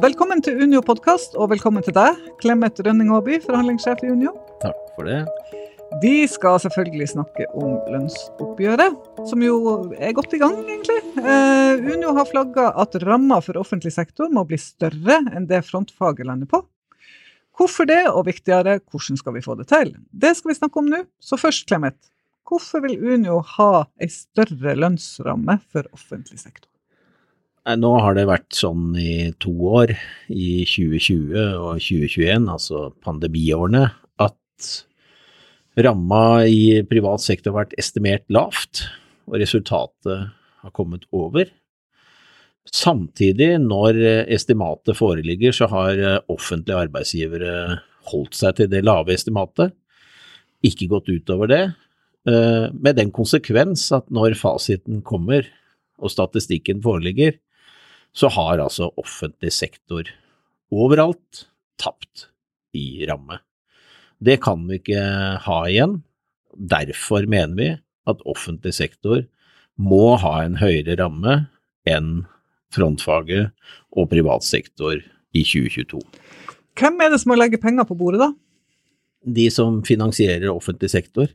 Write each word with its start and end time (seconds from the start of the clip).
Velkommen 0.00 0.40
til 0.40 0.56
Unio 0.56 0.80
podkast, 0.80 1.34
og 1.36 1.50
velkommen 1.50 1.84
til 1.84 1.92
deg, 1.92 2.16
Clemet 2.40 2.78
Rønning 2.80 3.10
Aaby, 3.12 3.34
forhandlingssjef 3.44 4.00
i 4.06 4.12
Unio. 4.14 4.30
Takk 4.62 4.78
for 4.94 5.04
det. 5.04 5.18
Vi 6.00 6.22
skal 6.32 6.56
selvfølgelig 6.62 7.10
snakke 7.10 7.44
om 7.60 7.74
lønnsoppgjøret, 7.92 8.96
som 9.28 9.44
jo 9.44 9.58
er 9.98 10.14
godt 10.16 10.32
i 10.32 10.40
gang, 10.40 10.56
egentlig. 10.64 10.96
Eh, 11.20 11.84
Unio 11.92 12.14
har 12.16 12.30
flagga 12.30 12.70
at 12.80 12.96
ramma 13.04 13.42
for 13.44 13.60
offentlig 13.60 13.92
sektor 13.92 14.32
må 14.32 14.46
bli 14.48 14.56
større 14.56 15.20
enn 15.34 15.50
det 15.50 15.60
frontfaget 15.68 16.24
lander 16.24 16.48
på. 16.48 16.62
Hvorfor 17.60 17.84
det, 17.84 18.06
og 18.08 18.24
viktigere, 18.30 18.78
hvordan 18.88 19.20
skal 19.20 19.36
vi 19.36 19.44
få 19.44 19.60
det 19.60 19.68
til? 19.74 19.92
Det 20.08 20.32
skal 20.38 20.54
vi 20.54 20.60
snakke 20.62 20.80
om 20.80 20.88
nå. 20.88 21.04
Så 21.20 21.36
først, 21.36 21.68
Clemet. 21.68 22.00
Hvorfor 22.48 22.80
vil 22.88 22.96
Unio 22.96 23.42
ha 23.58 23.72
ei 24.00 24.08
større 24.08 24.72
lønnsramme 24.80 25.60
for 25.68 25.84
offentlig 25.92 26.40
sektor? 26.40 26.71
Nå 27.62 27.90
har 28.02 28.16
det 28.18 28.24
vært 28.26 28.56
sånn 28.58 28.96
i 28.98 29.30
to 29.38 29.52
år, 29.70 29.92
i 30.34 30.64
2020 30.66 31.36
og 31.62 31.76
2021, 31.78 32.48
altså 32.50 32.88
pandemiårene, 33.06 33.84
at 34.18 34.70
ramma 35.78 36.42
i 36.50 36.82
privat 36.90 37.22
sektor 37.22 37.52
har 37.52 37.60
vært 37.60 37.76
estimert 37.78 38.24
lavt, 38.34 38.88
og 39.30 39.38
resultatet 39.38 40.32
har 40.64 40.74
kommet 40.74 41.06
over. 41.14 41.52
Samtidig, 42.66 43.52
når 43.62 44.00
estimatet 44.26 44.98
foreligger, 44.98 45.54
så 45.54 45.70
har 45.70 46.02
offentlige 46.26 46.82
arbeidsgivere 46.88 47.78
holdt 48.10 48.34
seg 48.40 48.58
til 48.58 48.72
det 48.74 48.82
lave 48.82 49.14
estimatet, 49.14 49.70
ikke 50.66 50.90
gått 50.90 51.14
utover 51.14 51.50
det, 51.50 51.62
eh, 52.26 52.66
med 52.74 52.98
den 52.98 53.14
konsekvens 53.14 53.86
at 53.94 54.10
når 54.10 54.34
fasiten 54.38 54.98
kommer 55.06 55.46
og 56.02 56.10
statistikken 56.10 56.82
foreligger, 56.82 57.38
så 58.12 58.28
har 58.32 58.60
altså 58.60 58.90
offentlig 59.00 59.52
sektor 59.54 60.08
overalt 60.72 61.46
tapt 61.80 62.28
i 62.76 63.04
ramme. 63.08 63.40
Det 64.22 64.38
kan 64.44 64.60
vi 64.68 64.78
ikke 64.80 65.02
ha 65.44 65.58
igjen. 65.68 66.00
Derfor 66.52 67.26
mener 67.28 67.56
vi 67.58 67.70
at 68.08 68.22
offentlig 68.28 68.74
sektor 68.76 69.24
må 69.80 70.16
ha 70.20 70.36
en 70.44 70.58
høyere 70.60 70.98
ramme 71.00 71.46
enn 71.88 72.24
frontfaget 72.72 73.50
og 73.96 74.08
privat 74.12 74.44
sektor 74.46 75.00
i 75.32 75.42
2022. 75.44 76.00
Hvem 76.78 77.00
er 77.04 77.12
det 77.12 77.20
som 77.20 77.32
må 77.32 77.38
legge 77.40 77.60
penger 77.60 77.88
på 77.88 77.96
bordet, 77.98 78.22
da? 78.22 78.30
De 79.22 79.46
som 79.52 79.80
finansierer 79.86 80.50
offentlig 80.52 80.90
sektor, 80.92 81.28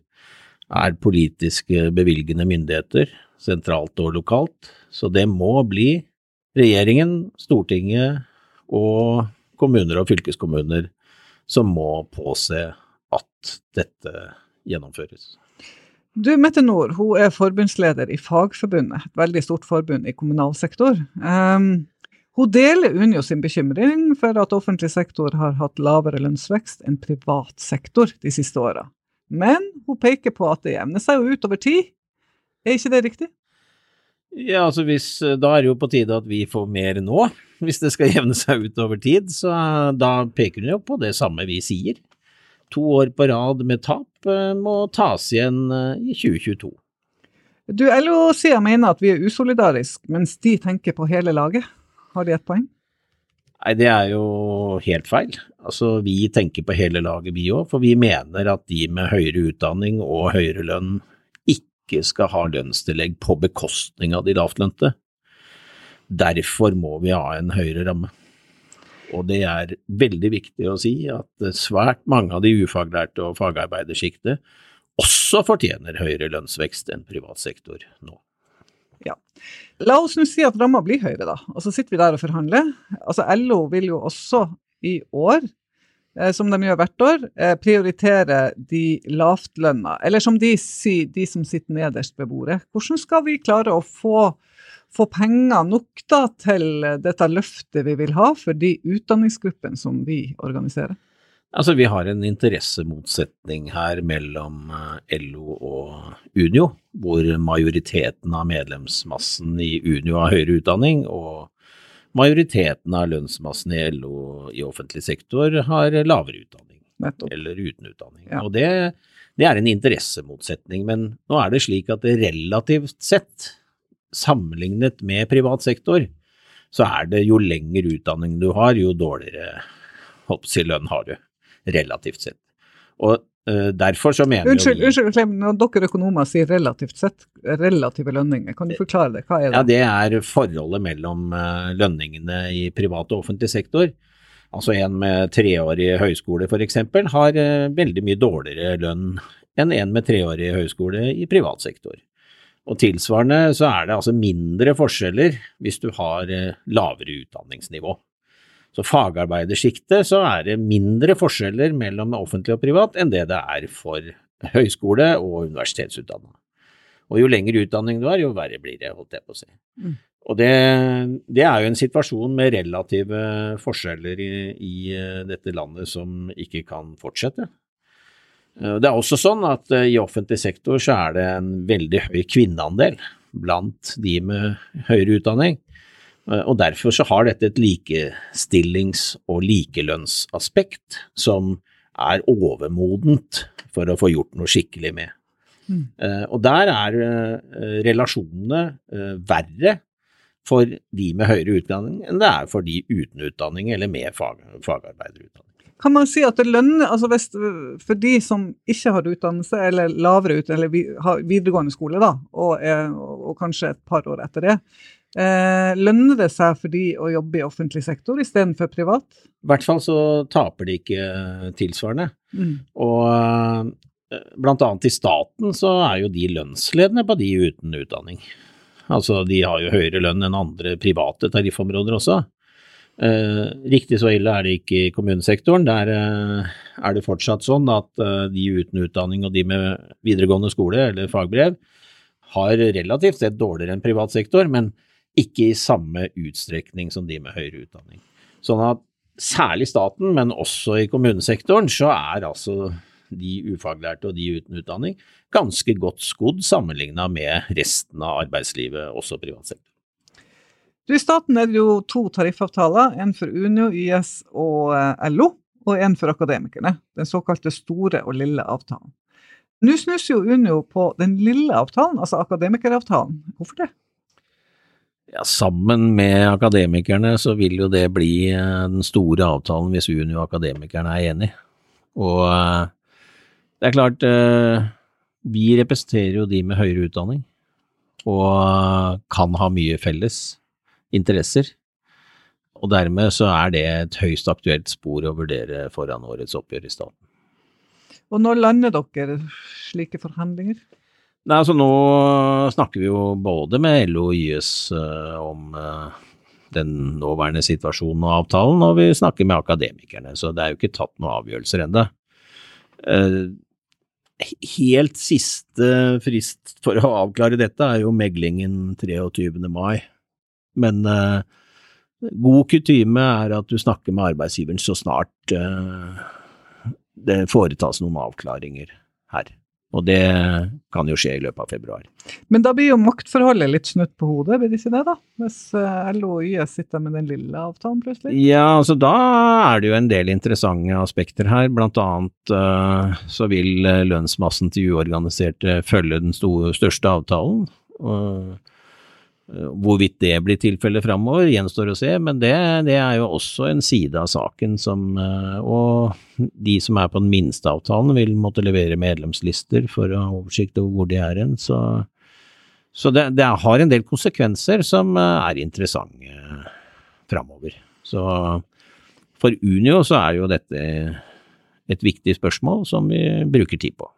er 0.68 0.98
politiske 1.00 1.88
bevilgende 1.96 2.44
myndigheter, 2.48 3.08
sentralt 3.40 4.00
og 4.04 4.18
lokalt, 4.18 4.72
så 4.92 5.08
det 5.14 5.28
må 5.30 5.62
bli 5.70 6.02
regjeringen, 6.58 7.32
Stortinget 7.40 8.24
og 8.68 9.28
kommuner 9.60 10.02
og 10.02 10.10
fylkeskommuner 10.10 10.90
som 11.48 11.70
må 11.72 12.04
påse 12.12 12.68
at 13.16 13.58
dette 13.78 14.14
gjennomføres. 14.68 15.38
Du, 16.18 16.32
Mette 16.42 16.64
Nord, 16.66 16.96
hun 16.98 17.20
er 17.22 17.30
forbundsleder 17.30 18.10
i 18.10 18.18
Fagforbundet, 18.18 19.06
et 19.06 19.20
veldig 19.20 19.44
stort 19.46 19.68
forbund 19.68 20.08
i 20.10 20.16
kommunal 20.18 20.56
sektor. 20.58 20.98
Um, 21.22 21.86
hun 22.38 22.52
deler 22.54 22.96
Unio 22.98 23.22
sin 23.26 23.42
bekymring 23.42 24.12
for 24.18 24.38
at 24.42 24.54
offentlig 24.54 24.90
sektor 24.94 25.34
har 25.38 25.56
hatt 25.62 25.82
lavere 25.82 26.22
lønnsvekst 26.22 26.84
enn 26.90 26.98
privat 27.02 27.54
sektor 27.62 28.12
de 28.22 28.34
siste 28.34 28.62
åra. 28.62 28.88
Men 29.30 29.62
hun 29.86 30.00
peker 30.02 30.34
på 30.34 30.50
at 30.50 30.64
det 30.66 30.76
jevner 30.76 31.04
seg 31.04 31.22
ut 31.22 31.48
over 31.48 31.62
tid. 31.62 31.94
Er 32.66 32.78
ikke 32.78 32.94
det 32.94 33.04
riktig? 33.06 33.30
Ja, 34.38 34.68
altså 34.68 34.86
hvis, 34.86 35.22
eh, 35.26 35.38
Da 35.40 35.56
er 35.56 35.64
det 35.64 35.72
jo 35.72 35.78
på 35.80 35.90
tide 35.90 36.18
at 36.18 36.28
vi 36.30 36.46
får 36.50 36.68
mer 36.70 37.02
nå, 37.02 37.28
hvis 37.66 37.82
det 37.82 37.94
skal 37.96 38.14
jevne 38.14 38.38
seg 38.38 38.68
ut 38.68 38.84
over 38.84 39.00
tid. 39.02 39.32
Så 39.34 39.52
eh, 39.52 39.94
da 39.98 40.12
peker 40.30 40.64
hun 40.64 40.76
jo 40.76 40.82
på 40.84 41.00
det 41.02 41.16
samme 41.18 41.48
vi 41.50 41.60
sier. 41.64 42.02
To 42.76 42.84
år 43.00 43.14
på 43.16 43.30
rad 43.32 43.64
med 43.66 43.82
tap 43.86 44.28
eh, 44.30 44.54
må 44.58 44.84
tas 44.94 45.32
igjen 45.34 45.66
i 45.72 46.14
2022. 46.14 46.72
Du, 47.68 47.84
LO-sida 47.84 48.62
mener 48.64 48.94
at 48.94 49.02
vi 49.04 49.12
er 49.12 49.24
usolidariske, 49.28 50.06
mens 50.12 50.38
de 50.40 50.54
tenker 50.64 50.96
på 50.96 51.08
hele 51.10 51.34
laget. 51.36 51.66
Har 52.16 52.28
de 52.28 52.36
et 52.38 52.46
poeng? 52.48 52.64
Nei, 53.58 53.74
det 53.76 53.90
er 53.92 54.14
jo 54.14 54.24
helt 54.86 55.10
feil. 55.10 55.34
Altså, 55.68 55.98
vi 56.06 56.30
tenker 56.32 56.64
på 56.64 56.76
hele 56.78 57.02
laget, 57.04 57.34
vi 57.36 57.50
òg. 57.52 57.66
For 57.74 57.84
vi 57.84 57.92
mener 58.00 58.48
at 58.54 58.64
de 58.72 58.86
med 58.88 59.10
høyere 59.12 59.50
utdanning 59.50 60.00
og 60.00 60.32
høyere 60.38 60.64
lønn 60.70 60.94
ikke 61.88 62.04
skal 62.04 62.32
ha 62.34 62.46
lønnstillegg 62.52 63.18
på 63.24 63.38
bekostning 63.40 64.16
av 64.16 64.28
de 64.28 64.36
lavtlønte. 64.38 64.94
Derfor 66.08 66.76
må 66.76 66.98
vi 67.04 67.16
ha 67.16 67.38
en 67.38 67.54
høyere 67.56 67.88
ramme. 67.88 68.12
Og 69.16 69.28
det 69.30 69.42
er 69.48 69.76
veldig 69.88 70.32
viktig 70.34 70.68
å 70.68 70.76
si 70.80 71.08
at 71.12 71.50
svært 71.56 72.02
mange 72.12 72.36
av 72.36 72.44
de 72.44 72.52
ufaglærte 72.60 73.24
og 73.24 73.38
fagarbeidersjiktet 73.40 74.44
også 75.00 75.44
fortjener 75.48 76.00
høyere 76.02 76.28
lønnsvekst 76.34 76.90
enn 76.92 77.06
privat 77.08 77.40
sektor 77.40 77.80
nå. 78.04 78.18
Ja. 79.06 79.14
La 79.86 80.00
oss 80.02 80.18
nå 80.18 80.26
si 80.28 80.44
at 80.44 80.58
ramma 80.60 80.82
blir 80.84 81.00
høyere, 81.04 81.28
da. 81.28 81.38
Og 81.54 81.62
så 81.64 81.72
sitter 81.72 81.94
vi 81.94 82.02
der 82.02 82.18
og 82.18 82.22
forhandler. 82.24 82.74
Altså 83.04 83.24
LO 83.38 83.62
vil 83.72 83.92
jo 83.94 84.02
også 84.10 84.48
i 84.84 84.98
år 85.16 85.46
som 86.34 86.50
de 86.50 86.58
gjør 86.64 86.80
hvert 86.80 87.04
år, 87.06 87.24
prioriterer 87.62 87.62
prioritere 87.62 88.38
de 88.58 89.00
lavtlønna, 89.10 89.98
eller 90.06 90.24
som 90.24 90.38
de 90.42 90.54
sier, 90.58 91.10
de 91.14 91.26
som 91.30 91.44
sitter 91.46 91.76
nederst 91.78 92.18
ved 92.18 92.30
bordet. 92.32 92.62
Hvordan 92.74 93.02
skal 93.02 93.26
vi 93.28 93.38
klare 93.42 93.74
å 93.74 93.84
få, 93.86 94.32
få 94.94 95.08
penger 95.14 95.68
nok 95.68 96.06
da 96.10 96.24
til 96.42 96.86
dette 97.04 97.30
løftet 97.30 97.86
vi 97.86 97.98
vil 98.00 98.16
ha 98.18 98.32
for 98.38 98.58
de 98.58 98.78
utdanningsgruppene 98.84 99.78
som 99.78 100.04
vi 100.08 100.34
organiserer? 100.38 100.98
Altså, 101.56 101.74
Vi 101.74 101.86
har 101.86 102.06
en 102.06 102.24
interessemotsetning 102.24 103.72
her 103.72 104.02
mellom 104.02 104.72
eh, 104.72 105.20
LO 105.22 105.56
og 105.56 106.36
Unio, 106.36 106.74
hvor 106.92 107.24
majoriteten 107.40 108.36
av 108.36 108.50
medlemsmassen 108.50 109.56
i 109.64 109.78
Unio 109.82 110.20
har 110.20 110.36
høyere 110.36 110.60
utdanning, 110.60 111.06
og 111.08 111.48
majoriteten 112.18 112.96
av 112.96 113.10
lønnsmassen 113.12 113.74
i 113.76 113.84
LO 113.96 114.50
i 114.54 114.64
offentlig 114.66 115.04
sektor 115.06 115.54
har 115.68 115.96
lavere 116.06 116.44
utdanning. 116.46 116.82
Nettopp. 117.04 117.32
Eller 117.34 117.60
uten 117.60 117.90
utdanning. 117.92 118.28
Ja. 118.32 118.42
Og 118.44 118.54
det, 118.56 118.68
det, 119.38 119.46
er 119.46 119.60
en 119.60 119.70
interessemotsetning. 119.70 120.86
Men 120.88 121.08
nå 121.30 121.42
er 121.42 121.54
det 121.54 121.64
slik 121.68 121.92
at 121.94 122.06
det 122.06 122.18
relativt 122.24 122.98
sett, 123.04 123.52
sammenlignet 124.16 125.04
med 125.06 125.28
privat 125.30 125.66
sektor, 125.66 126.08
så 126.74 126.88
er 126.88 127.10
det 127.12 127.26
jo 127.28 127.40
lengre 127.42 127.98
utdanning 127.98 128.38
du 128.42 128.50
har, 128.56 128.76
jo 128.80 128.96
dårligere 128.98 129.62
hoppsi 130.32 130.66
lønn 130.68 130.90
har 130.92 131.06
du. 131.08 131.16
Relativt 131.68 132.24
sett. 132.24 132.40
Og 133.04 133.24
Uh, 133.48 133.70
derfor 133.72 134.12
så 134.12 134.26
mener 134.28 134.50
unnskyld, 134.52 134.82
vi 134.82 134.90
Unnskyld, 134.90 135.36
når 135.40 135.54
dere 135.62 135.88
økonomer 135.88 136.26
sier 136.28 136.50
relativt 136.52 136.98
sett, 137.00 137.30
relative 137.48 138.12
lønninger, 138.12 138.52
kan 138.58 138.68
du 138.68 138.76
forklare 138.76 139.14
det? 139.14 139.22
Hva 139.30 139.40
er 139.40 139.54
det? 139.54 139.56
Ja, 139.56 139.62
Det 139.64 140.18
er 140.18 140.26
forholdet 140.28 140.84
mellom 140.84 141.32
uh, 141.32 141.72
lønningene 141.80 142.42
i 142.52 142.66
privat 142.76 143.14
og 143.16 143.24
offentlig 143.24 143.48
sektor. 143.54 143.88
Altså 144.52 144.76
en 144.76 144.98
med 145.00 145.32
treårig 145.36 145.94
høyskole 146.02 146.50
f.eks. 146.50 146.82
har 147.14 147.40
uh, 147.40 147.70
veldig 147.78 148.04
mye 148.04 148.20
dårligere 148.20 148.82
lønn 148.84 149.16
enn 149.58 149.72
en 149.80 149.96
med 149.96 150.10
treårig 150.10 150.52
høyskole 150.58 151.08
i 151.16 151.30
privat 151.32 151.64
sektor. 151.64 151.96
Og 152.68 152.76
tilsvarende 152.84 153.56
så 153.56 153.70
er 153.70 153.88
det 153.88 153.96
altså 153.96 154.12
mindre 154.12 154.76
forskjeller 154.76 155.40
hvis 155.64 155.80
du 155.80 155.88
har 155.96 156.28
lavere 156.68 157.22
utdanningsnivå. 157.24 157.96
Så 158.78 158.86
fagarbeidersjiktet 158.86 160.06
så 160.06 160.22
er 160.22 160.44
det 160.46 160.60
mindre 160.62 161.16
forskjeller 161.18 161.74
mellom 161.74 162.14
offentlig 162.14 162.54
og 162.54 162.62
privat 162.62 162.98
enn 163.02 163.10
det 163.10 163.24
det 163.32 163.40
er 163.40 163.66
for 163.74 164.12
høyskole- 164.54 165.16
og 165.18 165.48
universitetsutdanna. 165.48 166.30
Og 167.10 167.22
jo 167.24 167.30
lengre 167.32 167.64
utdanning 167.66 167.98
du 168.02 168.06
har, 168.06 168.20
jo 168.22 168.36
verre 168.38 168.60
blir 168.62 168.78
det, 168.78 168.94
holdt 168.94 169.18
jeg 169.18 169.26
på 169.26 169.34
å 169.34 169.40
si. 169.40 169.50
Mm. 169.82 169.96
Og 170.28 170.38
det, 170.38 170.52
det, 171.26 171.44
er 171.48 171.64
jo 171.64 171.70
en 171.72 171.80
situasjon 171.80 172.34
med 172.36 172.52
relative 172.54 173.22
forskjeller 173.64 174.20
i, 174.20 174.32
i, 174.54 174.74
eh, 174.94 175.22
dette 175.26 175.56
landet 175.56 175.88
som 175.90 176.28
ikke 176.36 176.66
kan 176.68 176.92
fortsette. 177.00 177.48
Eh, 178.60 178.76
det 178.84 178.90
er 178.90 178.98
også 178.98 179.18
sånn 179.18 179.46
at 179.48 179.72
eh, 179.72 179.88
i 179.94 180.02
offentlig 180.02 180.38
sektor 180.44 180.84
så 180.84 181.00
er 181.08 181.16
det 181.18 181.28
en 181.38 181.54
veldig 181.70 182.04
høy 182.10 182.20
kvinneandel 182.28 183.00
blant 183.38 183.96
de 184.04 184.18
med 184.28 184.60
høyere 184.92 185.22
utdanning. 185.22 185.62
Eh, 186.28 186.44
og 186.44 186.58
Derfor 186.60 186.94
så 186.96 187.06
har 187.08 187.28
dette 187.28 187.52
et 187.52 187.62
likestillings- 187.62 189.16
og 189.28 189.44
likelønnsaspekt 189.46 191.02
som 191.18 191.58
er 191.98 192.22
overmodent 192.30 193.46
for 193.74 193.90
å 193.90 193.98
få 193.98 194.12
gjort 194.14 194.36
noe 194.38 194.50
skikkelig 194.50 194.94
med. 194.94 195.14
Mm. 195.68 195.84
Uh, 196.00 196.24
og 196.32 196.40
der 196.46 196.70
er 196.72 196.96
uh, 196.96 197.58
relasjonene 197.84 198.62
verre 199.28 199.74
for 200.48 200.64
de 200.64 201.08
med 201.12 201.28
høyere 201.28 201.58
utdanning 201.60 202.06
enn 202.08 202.22
det 202.22 202.30
er 202.30 202.48
for 202.48 202.64
de 202.64 202.78
uten 202.88 203.26
utdanning 203.28 203.74
eller 203.76 203.92
med 203.92 204.16
fag, 204.16 204.40
fagarbeiderutdanning. 204.64 205.58
Kan 205.84 205.94
man 205.94 206.08
si 206.10 206.24
at 206.26 206.40
lønner 206.42 206.88
altså 206.90 207.10
hvis, 207.12 207.28
For 207.84 208.00
de 208.00 208.16
som 208.24 208.48
ikke 208.70 208.94
har 208.96 209.10
utdannelse 209.12 209.60
eller 209.68 209.92
lavere 209.94 210.40
utdannelse, 210.40 210.72
eller 210.72 211.04
har 211.06 211.26
videregående 211.28 211.74
skole, 211.74 212.00
da, 212.02 212.16
og, 212.34 212.56
er, 212.64 212.88
og 212.96 213.36
kanskje 213.38 213.76
et 213.76 213.82
par 213.86 214.08
år 214.10 214.24
etter 214.26 214.48
det, 214.48 214.56
Eh, 215.16 215.72
lønner 215.80 216.18
det 216.20 216.28
seg 216.34 216.58
for 216.60 216.74
de 216.74 216.92
å 217.00 217.08
jobbe 217.14 217.40
i 217.40 217.46
offentlig 217.46 217.84
sektor 217.86 218.20
istedenfor 218.20 218.70
privat? 218.74 219.06
I 219.24 219.50
hvert 219.50 219.66
fall 219.66 219.80
så 219.82 220.00
taper 220.32 220.68
de 220.68 220.80
ikke 220.82 221.52
tilsvarende. 221.60 222.10
Mm. 222.36 222.56
Og 222.84 223.04
eh, 223.08 223.70
blant 224.36 224.66
annet 224.68 224.90
i 224.90 224.94
staten 224.94 225.56
så 225.56 225.78
er 225.88 226.04
jo 226.04 226.12
de 226.12 226.28
lønnsledende 226.36 227.06
på 227.08 227.18
de 227.20 227.32
uten 227.48 227.78
utdanning. 227.80 228.20
Altså 228.92 229.24
de 229.28 229.42
har 229.44 229.62
jo 229.64 229.74
høyere 229.74 230.02
lønn 230.04 230.24
enn 230.24 230.38
andre 230.38 230.76
private 230.82 231.32
tariffområder 231.32 231.98
også. 231.98 232.22
Eh, 232.98 233.44
riktig 233.70 234.00
så 234.02 234.10
ille 234.10 234.32
er 234.34 234.46
det 234.46 234.56
ikke 234.58 234.80
i 234.88 234.94
kommunesektoren. 234.96 235.68
Der 235.68 235.92
eh, 235.94 236.56
er 236.82 236.96
det 236.96 237.06
fortsatt 237.06 237.46
sånn 237.46 237.68
at 237.70 237.90
eh, 238.02 238.26
de 238.34 238.48
uten 238.58 238.82
utdanning 238.88 239.28
og 239.28 239.36
de 239.36 239.44
med 239.48 239.94
videregående 240.08 240.50
skole 240.54 240.90
eller 240.90 241.12
fagbrev 241.12 241.58
har 242.34 242.58
relativt 242.60 243.22
sett 243.22 243.38
dårligere 243.40 243.78
enn 243.78 243.84
privat 243.84 244.12
sektor, 244.12 244.50
men 244.52 244.74
ikke 245.18 245.52
i 245.52 245.58
samme 245.58 246.10
utstrekning 246.16 246.92
som 246.94 247.08
de 247.10 247.20
med 247.24 247.36
høyere 247.36 247.66
utdanning. 247.66 248.02
Sånn 248.46 248.62
at 248.64 248.84
særlig 249.18 249.68
staten, 249.72 250.14
men 250.16 250.34
også 250.34 250.78
i 250.84 250.90
kommunesektoren, 250.92 251.70
så 251.72 251.90
er 251.94 252.28
altså 252.28 252.72
de 253.10 253.40
ufaglærte 253.54 254.10
og 254.10 254.18
de 254.18 254.28
uten 254.38 254.60
utdanning 254.60 254.98
ganske 255.34 255.74
godt 255.80 256.04
skodd 256.04 256.44
sammenligna 256.46 257.08
med 257.12 257.50
resten 257.58 258.04
av 258.04 258.24
arbeidslivet, 258.26 258.92
også 258.96 259.20
privat 259.22 259.54
sektor. 259.54 259.66
I 260.88 261.00
staten 261.02 261.36
er 261.40 261.50
det 261.50 261.58
jo 261.58 261.82
to 261.84 262.06
tariffavtaler, 262.16 262.96
en 263.02 263.12
for 263.16 263.28
Unio, 263.28 263.68
YS 263.76 264.22
og 264.32 264.72
eh, 264.78 265.10
LO, 265.12 265.34
og 265.68 265.82
en 265.84 265.98
for 266.00 266.14
akademikerne, 266.14 266.78
den 266.96 267.10
såkalte 267.10 267.52
store 267.52 268.06
og 268.08 268.16
lille 268.16 268.44
avtalen. 268.48 268.94
Nå 269.68 269.74
snus 269.82 270.06
jo 270.08 270.22
Unio 270.22 270.62
på 270.64 270.94
den 271.02 271.18
lille 271.20 271.52
avtalen, 271.52 272.00
altså 272.00 272.22
akademikeravtalen. 272.24 273.18
Hvorfor 273.36 273.66
det? 273.66 273.72
Ja, 275.14 275.24
Sammen 275.24 275.94
med 275.96 276.26
akademikerne 276.30 277.14
så 277.22 277.36
vil 277.40 277.56
jo 277.62 277.70
det 277.72 277.86
bli 277.96 278.30
eh, 278.34 278.66
den 278.68 278.84
store 278.84 279.28
avtalen 279.38 279.72
hvis 279.72 279.90
Unio 279.90 280.20
og 280.20 280.28
akademikerne 280.28 280.96
er 280.96 281.14
enige. 281.14 281.38
Og 281.98 282.26
eh, 282.28 282.66
det 283.58 283.70
er 283.70 283.74
klart, 283.74 284.04
vi 285.26 285.46
representerer 285.58 286.20
jo 286.20 286.26
de 286.30 286.44
med 286.46 286.60
høyere 286.60 286.84
utdanning, 286.86 287.24
og 288.06 289.00
kan 289.10 289.34
ha 289.42 289.48
mye 289.50 289.80
felles 289.82 290.38
interesser. 290.94 291.50
Og 292.62 292.70
dermed 292.70 293.10
så 293.14 293.30
er 293.32 293.54
det 293.54 293.64
et 293.66 293.98
høyst 294.02 294.30
aktuelt 294.32 294.70
spor 294.70 295.06
å 295.06 295.16
vurdere 295.18 295.68
foran 295.74 296.06
årets 296.06 296.38
oppgjør 296.38 296.70
i 296.70 296.74
staten. 296.74 296.98
Og 298.14 298.24
når 298.24 298.40
lander 298.40 298.74
dere 298.74 299.18
slike 299.68 300.00
forhandlinger? 300.02 300.60
Nei, 301.28 301.42
altså 301.42 301.54
Nå 301.58 301.72
snakker 302.56 302.80
vi 302.80 302.88
jo 302.88 303.02
både 303.20 303.60
med 303.60 303.90
LO 303.92 304.10
og 304.14 304.16
YS 304.16 304.52
uh, 304.72 305.18
om 305.20 305.58
uh, 305.58 305.90
den 306.56 306.70
nåværende 307.02 307.44
situasjonen 307.44 308.06
og 308.08 308.14
avtalen, 308.22 308.64
og 308.64 308.78
vi 308.80 308.86
snakker 308.96 309.28
med 309.28 309.42
akademikerne, 309.42 310.14
så 310.16 310.32
det 310.32 310.44
er 310.44 310.54
jo 310.54 310.60
ikke 310.62 310.72
tatt 310.78 310.94
noen 310.96 311.18
avgjørelser 311.18 311.66
ennå. 311.66 311.84
Uh, 312.88 313.36
helt 314.56 314.96
siste 314.98 315.72
frist 316.06 316.56
for 316.66 316.80
å 316.80 316.94
avklare 317.04 317.40
dette 317.40 317.66
er 317.66 317.84
jo 317.84 317.92
meglingen 317.94 318.78
23. 318.80 319.44
mai. 319.52 319.84
Men 320.58 320.80
god 322.02 322.48
kutyme 322.50 323.04
er 323.04 323.36
at 323.38 323.52
du 323.52 323.60
snakker 323.62 323.94
med 323.94 324.16
arbeidsgiveren 324.16 324.58
så 324.58 324.74
snart 324.80 325.36
det 326.98 327.20
foretas 327.30 327.84
noen 327.84 328.00
avklaringer 328.08 328.74
her. 329.14 329.30
Og 329.76 329.84
det 329.84 330.00
kan 330.72 330.88
jo 330.88 330.96
skje 330.96 331.18
i 331.18 331.24
løpet 331.26 331.44
av 331.44 331.50
februar. 331.52 331.82
Men 332.32 332.44
da 332.46 332.54
blir 332.56 332.70
jo 332.70 332.78
maktforholdet 332.80 333.50
litt 333.52 333.68
snutt 333.68 333.92
på 334.00 334.08
hodet, 334.08 334.40
blir 334.40 334.52
det 334.52 334.62
ikke 334.62 334.72
det 334.78 334.84
da? 334.88 334.96
Hvis 335.20 335.40
eh, 335.60 335.90
LO 335.98 336.14
og 336.22 336.28
YS 336.30 336.56
sitter 336.62 336.84
med 336.84 336.96
den 336.96 337.10
lille 337.10 337.42
avtalen 337.42 337.82
plutselig? 337.84 338.16
Ja, 338.16 338.46
altså 338.62 338.78
da 338.80 338.94
er 339.52 339.62
det 339.62 339.72
jo 339.72 339.78
en 339.78 339.92
del 339.92 340.14
interessante 340.14 340.80
aspekter 340.80 341.28
her. 341.28 341.52
Blant 341.52 341.80
annet 341.84 342.32
uh, 342.32 342.96
så 343.12 343.28
vil 343.32 343.68
lønnsmassen 343.92 344.54
til 344.56 344.78
uorganiserte 344.78 345.60
følge 345.68 346.00
den 346.06 346.16
største 346.16 346.94
avtalen. 346.94 347.48
Eh, 347.78 348.36
hvorvidt 349.28 349.98
det 350.00 350.14
blir 350.24 350.38
tilfellet 350.40 350.86
framover, 350.86 351.28
gjenstår 351.28 351.74
å 351.74 351.76
se, 351.76 351.90
men 352.00 352.22
det, 352.22 352.32
det, 352.70 352.78
er 352.80 352.96
jo 353.02 353.10
også 353.18 353.50
en 353.50 353.64
side 353.66 354.00
av 354.00 354.08
saken 354.08 354.56
som 354.62 354.96
eh, 354.96 355.40
Og 355.44 355.98
de 356.16 356.56
som 356.64 356.80
er 356.80 356.88
på 356.90 357.02
den 357.04 357.12
minste 357.12 357.52
avtalen, 357.52 357.92
vil 357.98 358.16
måtte 358.16 358.46
levere 358.46 358.80
medlemslister 358.80 359.68
for 359.72 359.92
å 359.92 360.06
ha 360.06 360.14
oversikt 360.16 360.58
over 360.62 360.72
hvor 360.78 360.88
de 360.90 361.02
er 361.04 361.20
hen. 361.20 361.36
Så, 361.38 361.60
så 362.72 362.94
det, 362.96 363.10
det, 363.20 363.28
har 363.28 363.60
en 363.60 363.74
del 363.74 363.84
konsekvenser 363.84 364.64
som 364.66 364.96
eh, 364.96 365.28
er 365.28 365.44
interessante 365.44 366.48
framover. 367.12 367.60
Så 367.84 368.02
for 369.20 369.36
Unio 369.44 369.84
så 369.88 370.00
er 370.00 370.22
jo 370.22 370.32
dette 370.32 370.64
et 371.68 371.84
viktig 371.84 372.16
spørsmål 372.16 372.64
som 372.70 372.88
vi 372.88 373.04
bruker 373.28 373.60
tid 373.60 373.76
på. 373.76 373.92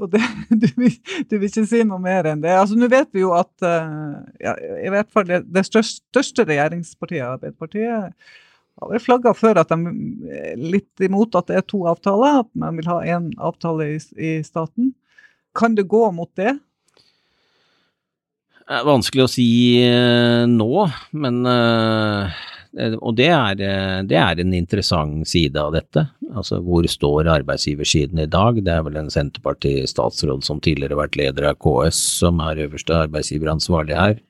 Og 0.00 0.10
det, 0.12 0.20
du, 0.50 0.66
du, 0.66 1.34
vil, 1.36 1.48
ikke 1.48 1.66
si 1.68 1.82
noe 1.86 2.00
mer 2.02 2.30
enn 2.30 2.42
det. 2.42 2.52
Altså, 2.56 2.78
Nå 2.78 2.88
vet 2.92 3.10
vi 3.14 3.24
jo 3.24 3.34
at 3.36 3.52
uh, 3.64 4.20
ja, 4.42 4.54
i 4.80 4.92
hvert 4.92 5.10
fall 5.12 5.26
det, 5.28 5.42
det 5.52 5.66
største, 5.68 6.46
regjeringspartiet, 6.48 7.26
Arbeiderpartiet, 7.26 8.16
har 8.80 8.92
vel 8.94 9.02
flagga 9.02 9.34
før 9.36 9.60
at 9.60 9.72
de 9.72 9.92
er 10.32 10.56
litt 10.60 11.04
imot 11.04 11.36
at 11.36 11.50
det 11.50 11.60
er 11.60 11.68
to 11.68 11.84
avtaler, 11.90 12.40
at 12.44 12.50
man 12.56 12.80
vil 12.80 12.88
ha 12.88 13.00
én 13.16 13.28
avtale 13.36 13.92
i, 13.92 14.00
i, 14.16 14.32
staten. 14.46 14.94
Kan 15.56 15.76
det 15.76 15.90
gå 15.90 16.06
mot 16.16 16.30
det? 16.40 16.56
Det 18.60 18.78
er 18.78 18.86
vanskelig 18.86 19.26
å 19.26 19.32
si 19.32 19.50
uh, 19.82 20.46
nå, 20.48 20.86
men 21.18 21.42
uh, 21.44 22.30
Eh, 22.30 22.59
og 22.78 23.16
det 23.18 23.26
er, 23.34 23.60
eh, 23.66 24.02
det 24.06 24.16
er, 24.16 24.38
en 24.38 24.54
interessant 24.54 25.26
side 25.26 25.58
av 25.58 25.72
dette. 25.74 26.06
Altså 26.30 26.60
hvor 26.62 26.86
står 26.86 27.26
arbeidsgiversiden 27.26 28.18
i 28.22 28.30
dag? 28.30 28.62
Det 28.62 28.70
er 28.70 28.84
vel 28.86 28.96
en 29.00 29.10
Senterparti-statsråd 29.10 30.44
som 30.46 30.60
tidligere 30.62 30.94
har 30.94 31.08
vært 31.08 31.18
leder 31.18 31.50
av 31.50 31.58
KS 31.58 31.98
som 32.20 32.40
er 32.40 32.62
øverste 32.68 32.94
arbeidsgiveransvarlig 33.08 33.98
her. 33.98 34.20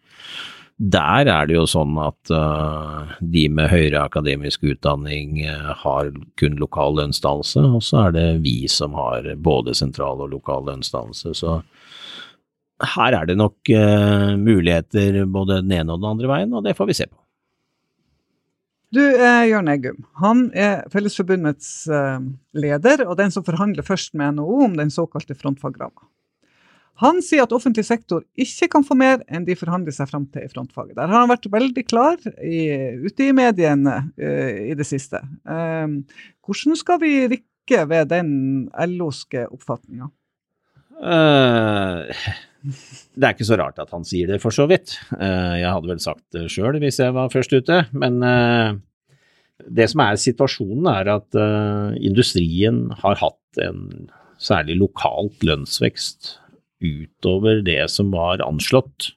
Der 0.81 1.28
er 1.28 1.44
det 1.44 1.58
jo 1.58 1.66
sånn 1.69 1.98
at 2.00 2.31
uh, 2.32 3.12
de 3.20 3.42
med 3.52 3.69
høyere 3.69 4.00
akademisk 4.00 4.62
utdanning 4.64 5.42
uh, 5.44 5.75
har 5.76 6.08
kun 6.40 6.56
lokal 6.56 6.96
lønnsdannelse, 6.96 7.66
og 7.76 7.84
så 7.84 8.06
er 8.06 8.14
det 8.16 8.28
vi 8.46 8.64
som 8.64 8.96
har 8.96 9.28
både 9.37 9.76
sentral 9.76 10.25
og 10.25 10.32
lokal 10.32 10.64
lønnsdannelse. 10.70 11.34
Så 11.37 11.58
her 12.96 13.12
er 13.12 13.28
det 13.28 13.37
nok 13.37 13.75
uh, 13.76 14.32
muligheter 14.40 15.26
både 15.28 15.60
den 15.60 15.76
ene 15.82 15.92
og 15.92 16.00
den 16.00 16.14
andre 16.14 16.32
veien, 16.32 16.56
og 16.56 16.64
det 16.64 16.78
får 16.81 16.88
vi 16.88 16.96
se 17.02 17.10
på. 17.10 17.20
Du, 18.90 19.02
eh, 19.06 19.44
Jørn 19.46 19.70
Eggum, 19.70 20.00
han 20.18 20.49
er 20.50 20.80
Fellesforbundets 20.90 21.85
eh, 21.94 22.23
leder 22.59 23.04
og 23.06 23.14
den 23.20 23.30
som 23.30 23.44
forhandler 23.47 23.87
først 23.87 24.16
med 24.18 24.40
NHO 24.40 24.64
om 24.66 24.75
den 24.80 24.90
såkalte 24.90 25.37
frontfagramma. 25.38 26.09
Han 27.00 27.23
sier 27.25 27.47
at 27.47 27.54
offentlig 27.56 27.87
sektor 27.87 28.25
ikke 28.37 28.66
kan 28.75 28.85
få 28.85 28.97
mer 28.99 29.23
enn 29.30 29.47
de 29.47 29.54
forhandler 29.56 29.94
seg 29.94 30.11
fram 30.11 30.26
til 30.35 30.44
i 30.44 30.50
frontfaget. 30.50 30.99
Der 30.99 31.09
har 31.09 31.23
han 31.23 31.30
vært 31.30 31.47
veldig 31.52 31.85
klar 31.88 32.18
i, 32.44 32.66
ute 33.06 33.30
i 33.30 33.37
mediene 33.37 33.94
uh, 34.20 34.50
i 34.68 34.75
det 34.76 34.85
siste. 34.85 35.23
Uh, 35.49 36.02
hvordan 36.44 36.76
skal 36.76 37.00
vi 37.00 37.14
rikke 37.32 37.87
ved 37.88 38.11
den 38.11 38.35
LO-ske 38.90 39.47
oppfatninga? 39.49 40.11
Uh, 41.00 42.12
det 42.61 43.25
er 43.25 43.33
ikke 43.35 43.49
så 43.49 43.57
rart 43.61 43.79
at 43.81 43.93
han 43.95 44.05
sier 44.07 44.26
det, 44.31 44.40
for 44.43 44.50
så 44.55 44.64
vidt. 44.71 44.88
Uh, 45.14 45.57
jeg 45.61 45.71
hadde 45.71 45.90
vel 45.90 46.00
sagt 46.02 46.25
det 46.37 46.52
sjøl 46.52 46.79
hvis 46.83 47.00
jeg 47.00 47.11
var 47.17 47.33
først 47.33 47.52
ute. 47.57 47.76
Men 47.97 48.14
uh, 48.25 48.71
det 49.69 49.87
som 49.93 50.00
er 50.05 50.14
situasjonen, 50.21 50.87
er 50.88 51.07
at 51.19 51.31
industrien 52.00 52.79
har 53.02 53.17
hatt 53.21 53.61
en 53.61 54.09
særlig 54.40 54.75
lokalt 54.81 55.45
lønnsvekst 55.45 56.38
utover 56.81 57.61
det 57.67 57.90
som 57.93 58.09
var 58.14 58.40
anslått, 58.40 59.12